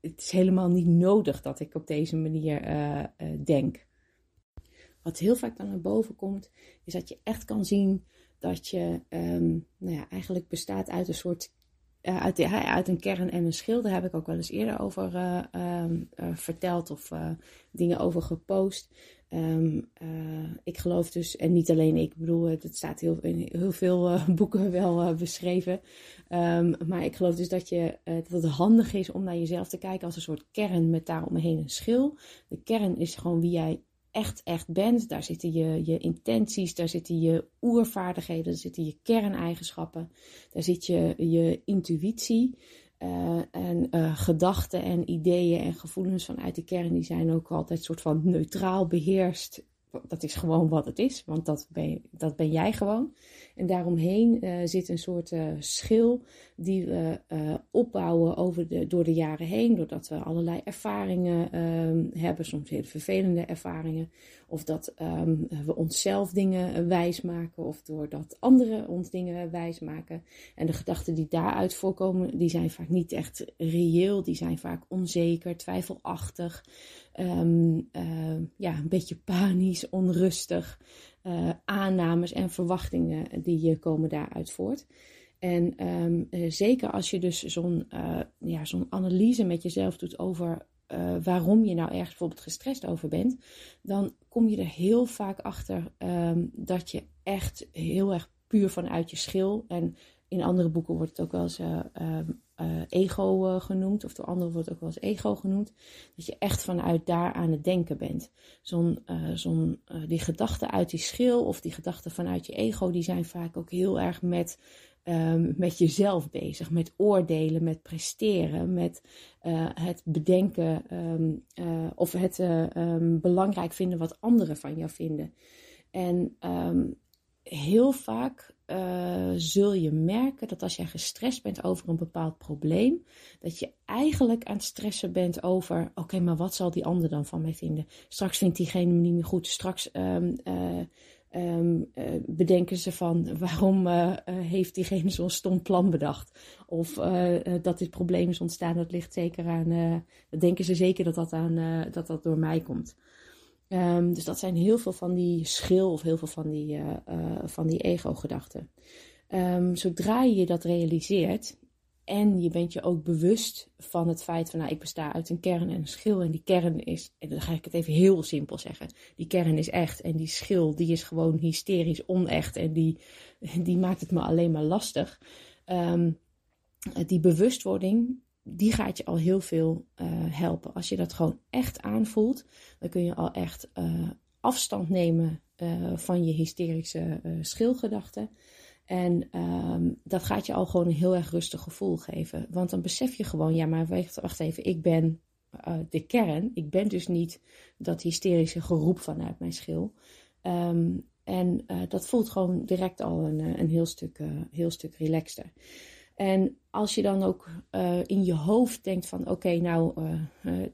het 0.00 0.20
is 0.20 0.30
helemaal 0.30 0.68
niet 0.68 0.86
nodig 0.86 1.42
dat 1.42 1.60
ik 1.60 1.74
op 1.74 1.86
deze 1.86 2.16
manier 2.16 2.68
uh, 2.68 3.04
denk. 3.44 3.86
Wat 5.02 5.18
heel 5.18 5.36
vaak 5.36 5.56
dan 5.56 5.68
naar 5.68 5.80
boven 5.80 6.14
komt, 6.14 6.50
is 6.84 6.92
dat 6.92 7.08
je 7.08 7.18
echt 7.22 7.44
kan 7.44 7.64
zien 7.64 8.04
dat 8.38 8.68
je 8.68 9.00
um, 9.08 9.66
nou 9.76 9.96
ja, 9.96 10.08
eigenlijk 10.08 10.48
bestaat 10.48 10.90
uit 10.90 11.08
een 11.08 11.14
soort. 11.14 11.54
Uh, 12.08 12.24
uit, 12.64 12.88
een 12.88 13.00
kern 13.00 13.30
en 13.30 13.44
een 13.44 13.52
schil. 13.52 13.82
Daar 13.82 13.92
heb 13.92 14.04
ik 14.04 14.14
ook 14.14 14.26
wel 14.26 14.36
eens 14.36 14.50
eerder 14.50 14.80
over 14.80 15.14
um, 15.52 16.08
verteld 16.34 16.90
of 16.90 17.12
dingen 17.70 17.98
over 17.98 18.22
gepost. 18.22 18.90
Uh, 19.30 19.82
ik 20.64 20.78
geloof 20.78 21.10
dus, 21.10 21.36
en 21.36 21.52
niet 21.52 21.70
alleen 21.70 21.96
ik, 21.96 22.16
bedoel, 22.16 22.44
het 22.44 22.76
staat 22.76 23.00
heel, 23.00 23.18
in 23.22 23.48
heel 23.52 23.72
veel 23.72 24.18
boeken 24.34 24.70
wel 24.70 25.14
beschreven. 25.14 25.80
Um, 26.28 26.74
maar 26.86 27.04
ik 27.04 27.16
geloof 27.16 27.34
dus 27.34 27.48
dat, 27.48 27.68
je, 27.68 27.98
dat 28.04 28.42
het 28.42 28.44
handig 28.44 28.94
is 28.94 29.10
om 29.10 29.22
naar 29.22 29.36
jezelf 29.36 29.68
te 29.68 29.78
kijken 29.78 30.06
als 30.06 30.16
een 30.16 30.22
soort 30.22 30.46
kern 30.50 30.90
met 30.90 31.06
daaromheen 31.06 31.58
een 31.58 31.70
schil. 31.70 32.18
De 32.48 32.62
kern 32.62 32.96
is 32.96 33.14
gewoon 33.14 33.40
wie 33.40 33.50
jij 33.50 33.80
echt, 34.16 34.42
echt 34.44 34.72
bent. 34.72 35.08
Daar 35.08 35.22
zitten 35.22 35.52
je, 35.52 35.84
je 35.84 35.98
intenties, 35.98 36.74
daar 36.74 36.88
zitten 36.88 37.20
je 37.20 37.44
oervaardigheden, 37.60 38.44
daar 38.44 38.54
zitten 38.54 38.84
je 38.84 38.98
kerneigenschappen, 39.02 40.10
daar 40.50 40.62
zit 40.62 40.86
je, 40.86 41.14
je 41.16 41.62
intuïtie. 41.64 42.58
Uh, 42.98 43.40
en 43.50 43.88
uh, 43.90 44.16
gedachten 44.18 44.82
en 44.82 45.10
ideeën 45.10 45.60
en 45.60 45.74
gevoelens 45.74 46.24
vanuit 46.24 46.54
de 46.54 46.64
kern, 46.64 46.92
die 46.92 47.02
zijn 47.02 47.32
ook 47.32 47.50
altijd 47.50 47.82
soort 47.82 48.00
van 48.00 48.20
neutraal 48.24 48.86
beheerst. 48.86 49.64
Dat 50.08 50.22
is 50.22 50.34
gewoon 50.34 50.68
wat 50.68 50.86
het 50.86 50.98
is, 50.98 51.22
want 51.26 51.46
dat 51.46 51.68
ben, 51.72 52.02
dat 52.10 52.36
ben 52.36 52.50
jij 52.50 52.72
gewoon. 52.72 53.14
En 53.56 53.66
daaromheen 53.66 54.44
uh, 54.44 54.60
zit 54.64 54.88
een 54.88 54.98
soort 54.98 55.30
uh, 55.30 55.48
schil 55.58 56.22
die 56.56 56.86
we 56.86 57.20
uh, 57.28 57.54
opbouwen 57.70 58.36
over 58.36 58.68
de, 58.68 58.86
door 58.86 59.04
de 59.04 59.14
jaren 59.14 59.46
heen. 59.46 59.74
Doordat 59.74 60.08
we 60.08 60.14
allerlei 60.14 60.60
ervaringen 60.64 61.52
ehm, 61.52 62.20
hebben, 62.22 62.44
soms 62.44 62.70
hele 62.70 62.84
vervelende 62.84 63.40
ervaringen. 63.40 64.10
Of 64.48 64.64
dat 64.64 64.94
um, 65.02 65.46
we 65.64 65.76
onszelf 65.76 66.32
dingen 66.32 66.88
wijsmaken. 66.88 67.64
Of 67.64 67.82
doordat 67.82 68.36
anderen 68.40 68.88
ons 68.88 69.10
dingen 69.10 69.50
wijsmaken. 69.50 70.22
En 70.54 70.66
de 70.66 70.72
gedachten 70.72 71.14
die 71.14 71.26
daaruit 71.28 71.74
voorkomen, 71.74 72.38
die 72.38 72.48
zijn 72.48 72.70
vaak 72.70 72.88
niet 72.88 73.12
echt 73.12 73.44
reëel. 73.56 74.22
Die 74.22 74.34
zijn 74.34 74.58
vaak 74.58 74.82
onzeker, 74.88 75.56
twijfelachtig. 75.56 76.64
Um, 77.20 77.88
ja, 78.56 78.76
een 78.76 78.88
beetje 78.88 79.16
panisch, 79.16 79.88
onrustig 79.88 80.80
uh, 81.22 81.50
aannames 81.64 82.32
en 82.32 82.50
verwachtingen 82.50 83.42
die 83.42 83.78
komen 83.78 84.08
daaruit 84.08 84.50
voort. 84.50 84.86
En 85.38 85.74
uh, 86.30 86.50
zeker 86.50 86.90
als 86.90 87.10
je 87.10 87.18
dus 87.18 87.42
zo'n 87.42 87.86
ja, 88.38 88.64
zo'n 88.64 88.86
analyse 88.88 89.44
met 89.44 89.62
jezelf 89.62 89.96
doet 89.96 90.18
over 90.18 90.66
waarom 91.22 91.64
je 91.64 91.74
nou 91.74 91.88
ergens 91.88 92.08
bijvoorbeeld 92.08 92.40
gestrest 92.40 92.86
over 92.86 93.08
bent, 93.08 93.36
dan 93.82 94.12
kom 94.36 94.48
je 94.48 94.56
er 94.56 94.68
heel 94.68 95.06
vaak 95.06 95.40
achter 95.40 95.92
um, 95.98 96.50
dat 96.52 96.90
je 96.90 97.02
echt 97.22 97.66
heel 97.72 98.12
erg 98.12 98.30
puur 98.46 98.70
vanuit 98.70 99.10
je 99.10 99.16
schil 99.16 99.64
en 99.68 99.96
In 100.28 100.42
andere 100.42 100.68
boeken 100.68 100.94
wordt 100.94 101.10
het 101.10 101.20
ook 101.20 101.32
wel 101.32 101.42
eens 101.42 101.58
ehm, 101.92 102.30
ego 102.88 103.58
genoemd, 103.58 104.04
of 104.04 104.14
door 104.14 104.26
anderen 104.26 104.52
wordt 104.52 104.68
het 104.68 104.76
ook 104.76 104.80
wel 104.80 104.90
eens 104.90 105.18
ego 105.18 105.34
genoemd. 105.34 105.72
Dat 106.16 106.26
je 106.26 106.36
echt 106.38 106.64
vanuit 106.64 107.06
daar 107.06 107.32
aan 107.32 107.50
het 107.50 107.64
denken 107.64 107.98
bent. 107.98 108.30
Zo'n, 108.62 108.98
zo'n, 109.34 109.80
die 110.06 110.20
gedachten 110.20 110.70
uit 110.70 110.90
die 110.90 111.00
schil 111.00 111.44
of 111.44 111.60
die 111.60 111.72
gedachten 111.72 112.10
vanuit 112.10 112.46
je 112.46 112.52
ego, 112.52 112.90
die 112.90 113.02
zijn 113.02 113.24
vaak 113.24 113.56
ook 113.56 113.70
heel 113.70 114.00
erg 114.00 114.22
met 114.22 114.58
um, 115.08 115.54
met 115.56 115.78
jezelf 115.78 116.30
bezig, 116.30 116.70
met 116.70 116.92
oordelen, 116.96 117.62
met 117.62 117.82
presteren, 117.82 118.74
met 118.74 119.02
uh, 119.42 119.68
het 119.74 120.02
bedenken 120.04 120.82
um, 120.96 121.44
uh, 121.54 121.90
of 121.94 122.12
het 122.12 122.38
uh, 122.38 122.66
um, 122.76 123.20
belangrijk 123.20 123.72
vinden 123.72 123.98
wat 123.98 124.20
anderen 124.20 124.56
van 124.56 124.76
jou 124.76 124.90
vinden. 124.90 125.34
En 125.90 126.36
heel 127.42 127.92
vaak 127.92 128.54
zul 129.36 129.72
je 129.72 129.92
merken 129.92 130.48
dat 130.48 130.62
als 130.62 130.76
jij 130.76 130.86
gestrest 130.86 131.42
bent 131.42 131.64
over 131.64 131.88
een 131.88 131.96
bepaald 131.96 132.38
probleem, 132.38 133.04
dat 133.40 133.58
je 133.58 133.72
eigenlijk 133.84 134.44
aan 134.44 134.56
het 134.56 134.64
stressen 134.64 135.12
bent 135.12 135.42
over: 135.42 135.92
oké, 135.94 136.20
maar 136.20 136.36
wat 136.36 136.54
zal 136.54 136.70
die 136.70 136.84
ander 136.84 137.08
dan 137.08 137.26
van 137.26 137.40
mij 137.40 137.54
vinden? 137.54 137.86
Straks 138.08 138.38
vindt 138.38 138.56
diegene 138.56 138.92
me 138.92 139.00
niet 139.00 139.12
meer 139.12 139.24
goed. 139.24 139.46
Straks 139.46 139.90
bedenken 142.26 142.76
ze 142.76 142.92
van 142.92 143.38
waarom 143.38 143.86
uh, 143.86 144.16
heeft 144.26 144.74
diegene 144.74 145.10
zo'n 145.10 145.30
stom 145.30 145.62
plan 145.62 145.90
bedacht. 145.90 146.38
Of 146.66 146.94
dat 147.62 147.78
dit 147.78 147.90
probleem 147.90 148.28
is 148.28 148.40
ontstaan, 148.40 148.76
dat 148.76 148.92
ligt 148.92 149.12
zeker 149.12 149.46
aan, 149.46 150.04
dat 150.30 150.40
denken 150.40 150.64
ze 150.64 150.74
zeker 150.74 151.04
dat 151.04 151.14
dat, 151.14 151.32
aan, 151.32 151.86
dat, 151.90 152.06
dat 152.06 152.22
door 152.22 152.38
mij 152.38 152.60
komt. 152.60 152.96
Um, 153.68 154.14
dus 154.14 154.24
dat 154.24 154.38
zijn 154.38 154.56
heel 154.56 154.78
veel 154.78 154.92
van 154.92 155.14
die 155.14 155.44
schil 155.44 155.92
of 155.92 156.02
heel 156.02 156.16
veel 156.16 156.28
van 156.28 156.50
die, 156.50 156.80
van 157.44 157.66
die 157.66 157.78
ego-gedachten. 157.78 158.70
Um, 159.28 159.76
zodra 159.76 160.22
je 160.22 160.46
dat 160.46 160.64
realiseert 160.64 161.56
en 162.06 162.40
je 162.40 162.50
bent 162.50 162.72
je 162.72 162.82
ook 162.82 163.04
bewust 163.04 163.70
van 163.78 164.08
het 164.08 164.22
feit 164.22 164.50
van, 164.50 164.58
nou, 164.58 164.70
ik 164.72 164.78
besta 164.78 165.12
uit 165.12 165.28
een 165.28 165.40
kern 165.40 165.70
en 165.70 165.76
een 165.76 165.86
schil. 165.86 166.22
En 166.22 166.30
die 166.30 166.42
kern 166.44 166.78
is, 166.78 167.12
en 167.18 167.28
dan 167.28 167.40
ga 167.40 167.52
ik 167.52 167.64
het 167.64 167.74
even 167.74 167.92
heel 167.92 168.22
simpel 168.22 168.58
zeggen. 168.58 168.86
Die 169.16 169.26
kern 169.26 169.58
is 169.58 169.70
echt 169.70 170.00
en 170.00 170.16
die 170.16 170.26
schil, 170.26 170.74
die 170.74 170.92
is 170.92 171.02
gewoon 171.02 171.38
hysterisch 171.38 172.06
onecht. 172.06 172.56
En 172.56 172.72
die, 172.72 172.98
die 173.62 173.76
maakt 173.76 174.00
het 174.00 174.10
me 174.10 174.20
alleen 174.20 174.50
maar 174.50 174.62
lastig. 174.62 175.20
Um, 175.66 176.18
die 177.06 177.20
bewustwording, 177.20 178.18
die 178.42 178.72
gaat 178.72 178.96
je 178.96 179.04
al 179.04 179.16
heel 179.16 179.40
veel 179.40 179.84
uh, 179.96 180.06
helpen. 180.10 180.74
Als 180.74 180.88
je 180.88 180.96
dat 180.96 181.12
gewoon 181.12 181.38
echt 181.50 181.82
aanvoelt, 181.82 182.44
dan 182.78 182.88
kun 182.88 183.04
je 183.04 183.14
al 183.14 183.30
echt 183.30 183.70
uh, 183.74 184.10
afstand 184.40 184.88
nemen 184.88 185.42
uh, 185.56 185.96
van 185.96 186.24
je 186.24 186.32
hysterische 186.32 187.20
schilgedachten. 187.40 188.30
En 188.86 189.28
um, 189.38 190.00
dat 190.04 190.22
gaat 190.22 190.46
je 190.46 190.54
al 190.54 190.66
gewoon 190.66 190.86
een 190.86 190.92
heel 190.92 191.14
erg 191.14 191.30
rustig 191.30 191.60
gevoel 191.60 191.96
geven. 191.96 192.46
Want 192.50 192.70
dan 192.70 192.82
besef 192.82 193.14
je 193.14 193.24
gewoon, 193.24 193.54
ja, 193.54 193.66
maar 193.66 193.86
wacht 194.20 194.40
even, 194.40 194.64
ik 194.64 194.82
ben 194.82 195.20
uh, 195.68 195.78
de 195.90 196.00
kern. 196.00 196.50
Ik 196.54 196.70
ben 196.70 196.88
dus 196.88 197.06
niet 197.06 197.40
dat 197.78 198.02
hysterische 198.02 198.60
geroep 198.60 198.98
vanuit 198.98 199.38
mijn 199.38 199.52
schil. 199.52 199.92
Um, 200.42 201.08
en 201.24 201.64
uh, 201.66 201.82
dat 201.88 202.06
voelt 202.06 202.30
gewoon 202.30 202.64
direct 202.64 203.00
al 203.00 203.24
een, 203.24 203.40
eh, 203.40 203.58
een 203.58 203.68
heel, 203.68 203.86
stuk, 203.86 204.18
heel 204.50 204.70
stuk 204.70 204.94
relaxter. 204.94 205.52
En 206.14 206.58
als 206.70 206.94
je 206.94 207.02
dan 207.02 207.22
ook 207.22 207.48
in 208.06 208.24
je 208.24 208.34
hoofd 208.34 208.84
denkt 208.84 209.06
van 209.06 209.30
oké, 209.30 209.56
nou, 209.56 209.94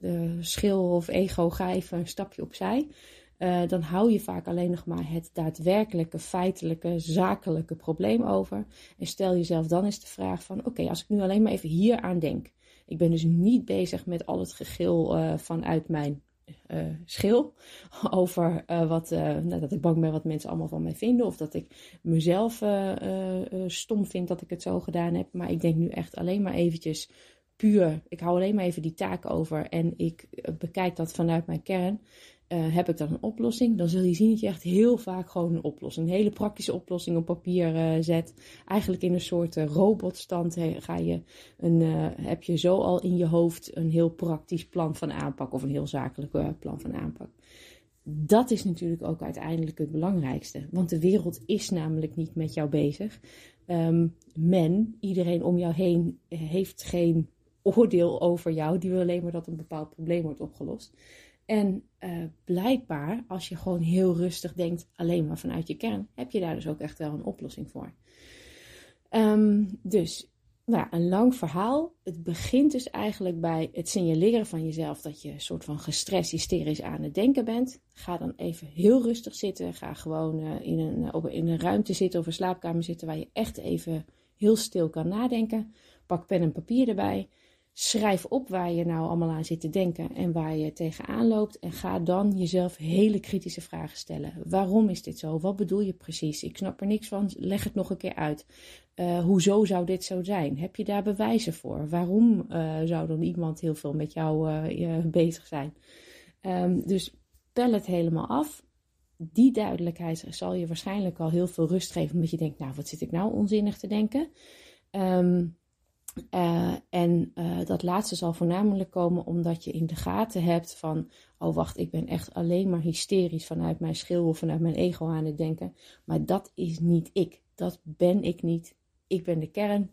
de 0.00 0.36
schil 0.40 0.90
of 0.90 1.08
ego, 1.08 1.50
ga 1.50 1.72
even 1.72 1.98
een 1.98 2.06
stapje 2.06 2.42
opzij. 2.42 2.88
Uh, 3.42 3.68
dan 3.68 3.80
hou 3.80 4.12
je 4.12 4.20
vaak 4.20 4.46
alleen 4.46 4.70
nog 4.70 4.86
maar 4.86 5.10
het 5.10 5.30
daadwerkelijke, 5.32 6.18
feitelijke, 6.18 6.98
zakelijke 6.98 7.74
probleem 7.74 8.22
over. 8.22 8.66
En 8.98 9.06
stel 9.06 9.32
jezelf 9.36 9.66
dan 9.66 9.84
eens 9.84 10.00
de 10.00 10.06
vraag 10.06 10.44
van, 10.44 10.66
oké, 10.66 10.88
als 10.88 11.02
ik 11.02 11.08
nu 11.08 11.20
alleen 11.20 11.42
maar 11.42 11.52
even 11.52 11.68
hier 11.68 12.00
aan 12.00 12.18
denk. 12.18 12.50
Ik 12.86 12.98
ben 12.98 13.10
dus 13.10 13.24
niet 13.24 13.64
bezig 13.64 14.06
met 14.06 14.26
al 14.26 14.38
het 14.38 14.52
gegil 14.52 15.16
uh, 15.16 15.38
vanuit 15.38 15.88
mijn 15.88 16.22
uh, 16.68 16.86
schil. 17.04 17.54
Over 18.10 18.64
wat, 18.66 19.10
nou, 19.10 19.60
dat 19.60 19.72
ik 19.72 19.80
bang 19.80 20.00
ben 20.00 20.12
wat 20.12 20.24
mensen 20.24 20.48
allemaal 20.48 20.68
van 20.68 20.82
mij 20.82 20.94
vinden. 20.94 21.26
Of 21.26 21.36
dat 21.36 21.54
ik 21.54 21.98
mezelf 22.02 22.62
stom 23.66 24.06
vind 24.06 24.28
dat 24.28 24.42
ik 24.42 24.50
het 24.50 24.62
zo 24.62 24.80
gedaan 24.80 25.14
heb. 25.14 25.28
Maar 25.32 25.50
ik 25.50 25.60
denk 25.60 25.76
nu 25.76 25.88
echt 25.88 26.16
alleen 26.16 26.42
maar 26.42 26.54
eventjes 26.54 27.10
puur. 27.56 28.02
Ik 28.08 28.20
hou 28.20 28.36
alleen 28.36 28.54
maar 28.54 28.64
even 28.64 28.82
die 28.82 28.94
taak 28.94 29.30
over. 29.30 29.68
En 29.68 29.94
ik 29.96 30.28
bekijk 30.58 30.96
dat 30.96 31.12
vanuit 31.12 31.46
mijn 31.46 31.62
kern. 31.62 32.00
Uh, 32.52 32.74
heb 32.74 32.88
ik 32.88 32.96
dan 32.96 33.08
een 33.08 33.22
oplossing? 33.22 33.78
Dan 33.78 33.88
zul 33.88 34.02
je 34.02 34.14
zien 34.14 34.30
dat 34.30 34.40
je 34.40 34.46
echt 34.46 34.62
heel 34.62 34.96
vaak 34.96 35.30
gewoon 35.30 35.54
een 35.54 35.64
oplossing, 35.64 36.06
een 36.06 36.14
hele 36.14 36.30
praktische 36.30 36.74
oplossing 36.74 37.16
op 37.16 37.24
papier 37.24 37.74
uh, 37.74 38.02
zet. 38.02 38.34
Eigenlijk 38.66 39.02
in 39.02 39.12
een 39.12 39.20
soort 39.20 39.56
uh, 39.56 39.64
robotstand 39.64 40.56
ga 40.78 40.96
je 40.96 41.22
een, 41.58 41.80
heb 42.20 42.42
je 42.42 42.56
zo 42.56 42.76
al 42.76 43.02
in 43.02 43.16
je 43.16 43.26
hoofd 43.26 43.76
een 43.76 43.90
heel 43.90 44.10
praktisch 44.10 44.68
plan 44.68 44.96
van 44.96 45.12
aanpak 45.12 45.52
of 45.52 45.62
een 45.62 45.70
heel 45.70 45.86
zakelijk 45.86 46.58
plan 46.58 46.80
van 46.80 46.94
aanpak. 46.94 47.28
Dat 48.04 48.50
is 48.50 48.64
natuurlijk 48.64 49.02
ook 49.02 49.22
uiteindelijk 49.22 49.78
het 49.78 49.90
belangrijkste. 49.90 50.66
Want 50.70 50.88
de 50.88 51.00
wereld 51.00 51.40
is 51.46 51.70
namelijk 51.70 52.16
niet 52.16 52.34
met 52.34 52.54
jou 52.54 52.68
bezig. 52.68 53.20
Um, 53.66 54.14
men, 54.34 54.96
iedereen 55.00 55.44
om 55.44 55.58
jou 55.58 55.74
heen, 55.74 56.18
heeft 56.28 56.82
geen 56.82 57.28
oordeel 57.62 58.20
over 58.20 58.52
jou. 58.52 58.78
Die 58.78 58.90
wil 58.90 59.00
alleen 59.00 59.22
maar 59.22 59.32
dat 59.32 59.46
een 59.46 59.56
bepaald 59.56 59.90
probleem 59.90 60.22
wordt 60.22 60.40
opgelost. 60.40 60.94
En 61.44 61.88
uh, 62.00 62.24
blijkbaar, 62.44 63.24
als 63.28 63.48
je 63.48 63.56
gewoon 63.56 63.80
heel 63.80 64.16
rustig 64.16 64.52
denkt, 64.52 64.88
alleen 64.96 65.26
maar 65.26 65.38
vanuit 65.38 65.68
je 65.68 65.74
kern, 65.74 66.08
heb 66.14 66.30
je 66.30 66.40
daar 66.40 66.54
dus 66.54 66.66
ook 66.66 66.80
echt 66.80 66.98
wel 66.98 67.12
een 67.12 67.24
oplossing 67.24 67.70
voor. 67.70 67.92
Um, 69.10 69.78
dus, 69.82 70.30
nou 70.64 70.78
ja, 70.78 70.98
een 70.98 71.08
lang 71.08 71.34
verhaal. 71.34 71.92
Het 72.02 72.22
begint 72.22 72.72
dus 72.72 72.90
eigenlijk 72.90 73.40
bij 73.40 73.68
het 73.72 73.88
signaleren 73.88 74.46
van 74.46 74.64
jezelf 74.64 75.00
dat 75.00 75.22
je 75.22 75.30
een 75.30 75.40
soort 75.40 75.64
van 75.64 75.78
gestrest, 75.78 76.30
hysterisch 76.30 76.82
aan 76.82 77.02
het 77.02 77.14
denken 77.14 77.44
bent. 77.44 77.80
Ga 77.92 78.16
dan 78.16 78.32
even 78.36 78.66
heel 78.66 79.02
rustig 79.02 79.34
zitten. 79.34 79.74
Ga 79.74 79.94
gewoon 79.94 80.40
uh, 80.40 80.60
in, 80.60 80.78
een, 80.78 81.14
op, 81.14 81.28
in 81.28 81.48
een 81.48 81.60
ruimte 81.60 81.92
zitten 81.92 82.20
of 82.20 82.26
een 82.26 82.32
slaapkamer 82.32 82.82
zitten 82.82 83.06
waar 83.06 83.18
je 83.18 83.28
echt 83.32 83.58
even 83.58 84.06
heel 84.36 84.56
stil 84.56 84.90
kan 84.90 85.08
nadenken. 85.08 85.74
Pak 86.06 86.26
pen 86.26 86.40
en 86.40 86.52
papier 86.52 86.88
erbij. 86.88 87.28
Schrijf 87.74 88.24
op 88.24 88.48
waar 88.48 88.72
je 88.72 88.84
nou 88.84 89.08
allemaal 89.08 89.30
aan 89.30 89.44
zit 89.44 89.60
te 89.60 89.70
denken 89.70 90.14
en 90.14 90.32
waar 90.32 90.56
je 90.56 90.72
tegenaan 90.72 91.28
loopt. 91.28 91.58
En 91.58 91.72
ga 91.72 91.98
dan 91.98 92.38
jezelf 92.38 92.76
hele 92.76 93.20
kritische 93.20 93.60
vragen 93.60 93.96
stellen. 93.96 94.32
Waarom 94.44 94.88
is 94.88 95.02
dit 95.02 95.18
zo? 95.18 95.38
Wat 95.38 95.56
bedoel 95.56 95.80
je 95.80 95.92
precies? 95.92 96.42
Ik 96.42 96.56
snap 96.56 96.80
er 96.80 96.86
niks 96.86 97.08
van. 97.08 97.30
Leg 97.36 97.64
het 97.64 97.74
nog 97.74 97.90
een 97.90 97.96
keer 97.96 98.14
uit. 98.14 98.46
Uh, 98.94 99.24
hoezo 99.24 99.64
zou 99.64 99.86
dit 99.86 100.04
zo 100.04 100.22
zijn? 100.22 100.58
Heb 100.58 100.76
je 100.76 100.84
daar 100.84 101.02
bewijzen 101.02 101.52
voor? 101.52 101.88
Waarom 101.88 102.46
uh, 102.48 102.80
zou 102.84 103.06
dan 103.06 103.22
iemand 103.22 103.60
heel 103.60 103.74
veel 103.74 103.92
met 103.92 104.12
jou 104.12 104.50
uh, 104.70 105.04
bezig 105.04 105.46
zijn? 105.46 105.74
Um, 106.40 106.86
dus 106.86 107.14
pel 107.52 107.72
het 107.72 107.86
helemaal 107.86 108.26
af. 108.26 108.64
Die 109.16 109.52
duidelijkheid 109.52 110.24
zal 110.28 110.54
je 110.54 110.66
waarschijnlijk 110.66 111.18
al 111.18 111.30
heel 111.30 111.46
veel 111.46 111.68
rust 111.68 111.92
geven. 111.92 112.14
Omdat 112.14 112.30
je 112.30 112.36
denkt, 112.36 112.58
nou 112.58 112.72
wat 112.74 112.88
zit 112.88 113.00
ik 113.00 113.10
nou 113.10 113.32
onzinnig 113.32 113.78
te 113.78 113.86
denken? 113.86 114.28
Um, 114.90 115.56
uh, 116.30 116.74
en 116.90 117.32
uh, 117.34 117.64
dat 117.64 117.82
laatste 117.82 118.14
zal 118.14 118.32
voornamelijk 118.32 118.90
komen 118.90 119.26
omdat 119.26 119.64
je 119.64 119.70
in 119.70 119.86
de 119.86 119.94
gaten 119.94 120.42
hebt 120.42 120.74
van, 120.74 121.10
oh 121.38 121.54
wacht, 121.54 121.78
ik 121.78 121.90
ben 121.90 122.06
echt 122.06 122.34
alleen 122.34 122.70
maar 122.70 122.80
hysterisch 122.80 123.46
vanuit 123.46 123.80
mijn 123.80 123.96
schil 123.96 124.26
of 124.26 124.38
vanuit 124.38 124.60
mijn 124.60 124.74
ego 124.74 125.08
aan 125.08 125.24
het 125.24 125.36
denken. 125.36 125.74
Maar 126.04 126.24
dat 126.24 126.52
is 126.54 126.78
niet 126.78 127.10
ik. 127.12 127.40
Dat 127.54 127.80
ben 127.82 128.22
ik 128.22 128.42
niet. 128.42 128.74
Ik 129.06 129.24
ben 129.24 129.38
de 129.38 129.50
kern. 129.50 129.90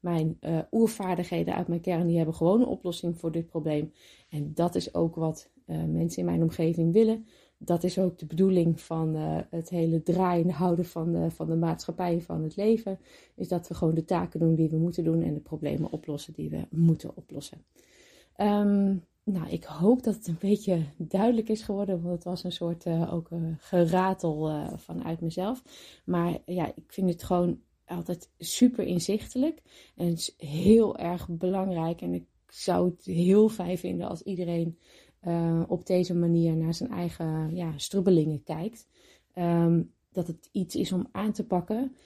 Mijn 0.00 0.36
uh, 0.40 0.58
oervaardigheden 0.70 1.54
uit 1.54 1.68
mijn 1.68 1.80
kern, 1.80 2.06
die 2.06 2.16
hebben 2.16 2.34
gewoon 2.34 2.60
een 2.60 2.66
oplossing 2.66 3.18
voor 3.18 3.32
dit 3.32 3.46
probleem. 3.46 3.92
En 4.28 4.54
dat 4.54 4.74
is 4.74 4.94
ook 4.94 5.14
wat 5.14 5.50
mensen 5.86 6.18
in 6.18 6.24
mijn 6.24 6.42
omgeving 6.42 6.92
willen 6.92 7.26
dat 7.64 7.84
is 7.84 7.98
ook 7.98 8.18
de 8.18 8.26
bedoeling 8.26 8.80
van 8.80 9.16
uh, 9.16 9.38
het 9.50 9.68
hele 9.68 10.02
draaiende 10.02 10.52
houden 10.52 10.84
van 10.84 11.12
de, 11.12 11.30
van 11.30 11.46
de 11.46 11.56
maatschappij, 11.56 12.20
van 12.20 12.42
het 12.42 12.56
leven. 12.56 12.98
Is 13.34 13.48
dat 13.48 13.68
we 13.68 13.74
gewoon 13.74 13.94
de 13.94 14.04
taken 14.04 14.40
doen 14.40 14.54
die 14.54 14.68
we 14.68 14.76
moeten 14.76 15.04
doen 15.04 15.22
en 15.22 15.34
de 15.34 15.40
problemen 15.40 15.92
oplossen 15.92 16.32
die 16.32 16.50
we 16.50 16.66
moeten 16.70 17.16
oplossen. 17.16 17.64
Um, 18.36 19.04
nou, 19.24 19.48
ik 19.48 19.64
hoop 19.64 20.02
dat 20.02 20.14
het 20.14 20.26
een 20.26 20.36
beetje 20.40 20.82
duidelijk 20.96 21.48
is 21.48 21.62
geworden, 21.62 22.02
want 22.02 22.14
het 22.14 22.24
was 22.24 22.44
een 22.44 22.52
soort 22.52 22.86
uh, 22.86 23.14
ook 23.14 23.28
geratel 23.58 24.50
uh, 24.50 24.72
vanuit 24.76 25.20
mezelf. 25.20 25.62
Maar 26.04 26.38
ja, 26.46 26.66
ik 26.66 26.92
vind 26.92 27.10
het 27.10 27.22
gewoon 27.22 27.60
altijd 27.84 28.30
super 28.38 28.84
inzichtelijk 28.84 29.62
en 29.96 30.06
het 30.06 30.18
is 30.18 30.34
heel 30.36 30.98
erg 30.98 31.28
belangrijk. 31.28 32.00
En 32.00 32.14
ik 32.14 32.24
zou 32.48 32.90
het 32.90 33.04
heel 33.04 33.48
fijn 33.48 33.78
vinden 33.78 34.08
als 34.08 34.22
iedereen 34.22 34.78
uh, 35.26 35.62
op 35.68 35.86
deze 35.86 36.14
manier 36.14 36.56
naar 36.56 36.74
zijn 36.74 36.90
eigen 36.90 37.54
ja, 37.54 37.72
strubbelingen 37.76 38.42
kijkt. 38.42 38.86
Um, 39.38 39.92
dat 40.12 40.26
het 40.26 40.48
iets 40.52 40.76
is 40.76 40.92
om 40.92 41.08
aan 41.12 41.32
te 41.32 41.44
pakken. 41.44 41.96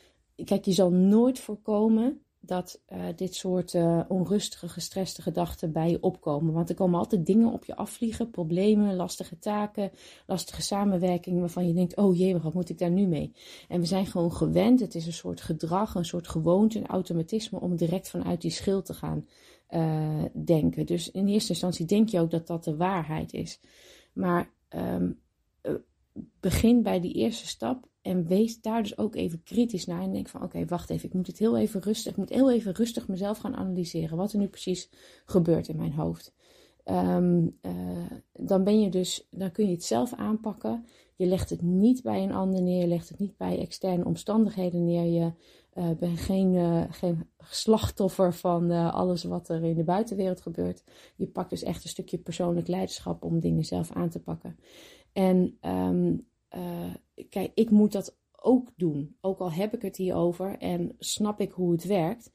Kijk, 0.45 0.65
je 0.65 0.73
zal 0.73 0.91
nooit 0.91 1.39
voorkomen 1.39 2.21
dat 2.47 2.81
uh, 2.93 2.99
dit 3.17 3.35
soort 3.35 3.75
uh, 3.75 4.01
onrustige, 4.09 4.69
gestreste 4.69 5.23
gedachten 5.23 5.73
bij 5.73 5.91
je 5.91 6.03
opkomen. 6.03 6.53
Want 6.53 6.69
er 6.69 6.75
komen 6.75 6.99
altijd 6.99 7.27
dingen 7.27 7.53
op 7.53 7.65
je 7.65 7.77
afvliegen, 7.77 8.31
problemen, 8.31 8.97
lastige 8.97 9.39
taken, 9.39 9.91
lastige 10.27 10.63
samenwerkingen 10.63 11.41
waarvan 11.41 11.67
je 11.67 11.75
denkt, 11.75 11.97
oh 11.97 12.17
jee, 12.17 12.39
wat 12.39 12.55
moet 12.55 12.69
ik 12.69 12.79
daar 12.79 12.91
nu 12.91 13.07
mee? 13.07 13.33
En 13.69 13.81
we 13.81 13.87
zijn 13.87 14.07
gewoon 14.07 14.33
gewend, 14.33 14.81
het 14.81 14.95
is 14.95 15.07
een 15.07 15.13
soort 15.13 15.41
gedrag, 15.41 15.95
een 15.95 16.05
soort 16.05 16.29
gewoonte, 16.29 16.79
een 16.79 16.87
automatisme 16.87 17.61
om 17.61 17.77
direct 17.77 18.09
vanuit 18.09 18.41
die 18.41 18.51
schil 18.51 18.83
te 18.83 18.95
gaan 18.95 19.27
uh, 19.71 20.25
denken. 20.33 20.87
Dus 20.87 21.11
in 21.11 21.29
eerste 21.29 21.51
instantie 21.51 21.87
denk 21.87 22.09
je 22.09 22.21
ook 22.21 22.31
dat 22.31 22.47
dat 22.47 22.65
de 22.65 22.77
waarheid 22.77 23.33
is. 23.33 23.61
Maar 24.13 24.51
um, 24.69 25.19
begin 26.41 26.83
bij 26.83 27.01
die 27.01 27.13
eerste 27.13 27.47
stap 27.47 27.89
en 28.07 28.27
wees 28.27 28.61
daar 28.61 28.83
dus 28.83 28.99
ook 28.99 29.15
even 29.15 29.43
kritisch 29.43 29.87
naar. 29.87 30.03
En 30.03 30.13
denk 30.13 30.29
van 30.29 30.43
oké, 30.43 30.65
wacht 30.65 30.91
even, 30.91 31.09
ik 31.09 31.15
moet 31.15 31.27
het 31.27 31.39
heel 31.39 31.59
even 31.59 31.81
rustig. 31.81 32.13
Ik 32.13 32.19
moet 32.19 32.29
heel 32.29 32.51
even 32.51 32.73
rustig 32.73 33.09
mezelf 33.09 33.39
gaan 33.39 33.57
analyseren. 33.57 34.17
Wat 34.17 34.33
er 34.33 34.39
nu 34.39 34.47
precies 34.47 34.91
gebeurt 35.25 35.69
in 35.69 35.77
mijn 35.77 35.93
hoofd. 35.93 36.35
Um, 36.85 37.59
uh, 37.63 37.73
dan 38.33 38.65
ben 38.65 38.81
je 38.81 38.91
dus, 38.91 39.29
dan 39.31 39.53
kun 39.53 39.67
je 39.67 39.73
het 39.73 39.85
zelf 39.85 40.15
aanpakken. 40.15 40.85
Je 41.17 41.27
legt 41.27 41.51
het 41.51 41.63
niet 41.63 42.03
bij 42.03 42.23
een 42.23 42.33
ander 42.33 42.63
neer. 42.63 42.81
Je 42.81 42.87
legt 42.87 43.09
het 43.09 43.19
niet 43.19 43.37
bij 43.37 43.59
externe 43.59 44.05
omstandigheden 44.05 44.85
neer. 44.85 45.05
Je 45.05 45.33
uh, 45.75 45.91
bent 45.99 46.19
geen, 46.19 46.55
uh, 46.55 46.83
geen 46.91 47.29
slachtoffer 47.39 48.35
van 48.35 48.71
alles 48.71 49.25
wat 49.25 49.49
er 49.49 49.65
in 49.65 49.77
de 49.77 49.85
buitenwereld 49.85 50.41
gebeurt. 50.41 50.85
Je 51.17 51.27
pakt 51.27 51.51
dus 51.51 51.63
echt 51.63 51.85
een 51.85 51.91
stukje 51.91 52.19
persoonlijk 52.19 52.69
leiderschap 52.69 53.25
om 53.25 53.41
dingen 53.41 53.65
zelf 53.65 53.93
aan 53.93 54.09
te 54.09 54.21
pakken. 54.21 54.59
En 55.13 55.59
uh, 55.63 56.19
kijk, 57.29 57.51
ik 57.55 57.71
moet 57.71 57.93
dat 57.93 58.17
ook 58.33 58.69
doen. 58.77 59.17
Ook 59.21 59.39
al 59.39 59.53
heb 59.53 59.75
ik 59.75 59.83
het 59.83 59.97
hierover 59.97 60.59
en 60.59 60.95
snap 60.99 61.41
ik 61.41 61.53
hoe 61.53 61.73
het 61.73 61.85
werkt. 61.85 62.33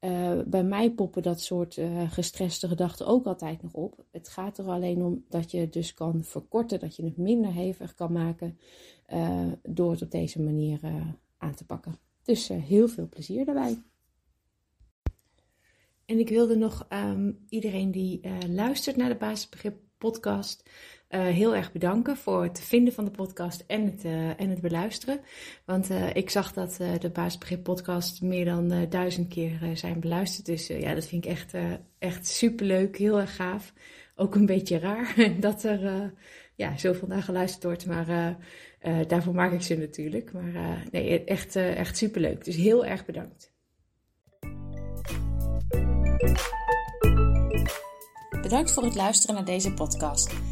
Uh, 0.00 0.40
bij 0.46 0.64
mij 0.64 0.90
poppen 0.90 1.22
dat 1.22 1.40
soort 1.40 1.76
uh, 1.76 2.10
gestreste 2.10 2.68
gedachten 2.68 3.06
ook 3.06 3.26
altijd 3.26 3.62
nog 3.62 3.72
op. 3.72 4.04
Het 4.10 4.28
gaat 4.28 4.58
er 4.58 4.66
alleen 4.66 5.02
om 5.02 5.24
dat 5.28 5.50
je 5.50 5.58
het 5.58 5.72
dus 5.72 5.94
kan 5.94 6.24
verkorten, 6.24 6.80
dat 6.80 6.96
je 6.96 7.04
het 7.04 7.16
minder 7.16 7.52
hevig 7.52 7.94
kan 7.94 8.12
maken 8.12 8.58
door 9.62 9.90
het 9.90 10.02
op 10.02 10.10
deze 10.10 10.42
manier 10.42 10.80
aan 11.38 11.54
te 11.54 11.66
pakken. 11.66 11.98
Dus 12.22 12.48
heel 12.48 12.88
veel 12.88 13.08
plezier 13.08 13.44
daarbij. 13.44 13.82
En 16.04 16.18
ik 16.18 16.28
wilde 16.28 16.56
nog 16.56 16.86
um, 16.92 17.44
iedereen 17.48 17.90
die 17.90 18.20
luistert 18.48 18.96
naar 18.96 19.08
de 19.08 19.14
Basisbegrip 19.14 19.80
podcast 19.98 20.70
uh, 21.14 21.20
heel 21.20 21.56
erg 21.56 21.72
bedanken 21.72 22.16
voor 22.16 22.42
het 22.42 22.60
vinden 22.60 22.94
van 22.94 23.04
de 23.04 23.10
podcast 23.10 23.64
en 23.66 23.84
het, 23.84 24.04
uh, 24.04 24.40
en 24.40 24.50
het 24.50 24.60
beluisteren. 24.60 25.20
Want 25.64 25.90
uh, 25.90 26.14
ik 26.14 26.30
zag 26.30 26.52
dat 26.52 26.76
de 27.00 27.10
Basisbegrip 27.12 27.62
podcast 27.62 28.22
meer 28.22 28.44
dan 28.44 28.86
duizend 28.88 29.28
keer 29.28 29.58
zijn 29.74 30.00
beluisterd. 30.00 30.46
Dus 30.46 30.66
ja, 30.66 30.94
dat 30.94 31.06
vind 31.06 31.24
ik 31.24 31.30
echt, 31.30 31.54
echt 31.98 32.26
superleuk, 32.26 32.96
heel 32.96 33.20
erg 33.20 33.36
gaaf. 33.36 33.72
Ook 34.16 34.34
een 34.34 34.46
beetje 34.46 34.78
raar 34.78 35.14
dat 35.40 35.64
er 35.64 36.12
ja, 36.54 36.76
zoveel 36.76 37.08
naar 37.08 37.22
geluisterd 37.22 37.64
wordt. 37.64 37.86
Maar 37.86 38.36
daarvoor 39.06 39.34
maak 39.34 39.52
ik 39.52 39.62
ze 39.62 39.76
natuurlijk. 39.76 40.32
Maar 40.32 40.84
nee, 40.90 41.24
echt, 41.24 41.56
echt 41.56 41.96
superleuk. 41.96 42.44
Dus 42.44 42.56
heel 42.56 42.84
erg 42.84 43.04
bedankt. 43.04 43.52
Bedankt 48.42 48.72
voor 48.72 48.84
het 48.84 48.94
luisteren 48.94 49.34
naar 49.34 49.44
deze 49.44 49.72
podcast. 49.72 50.51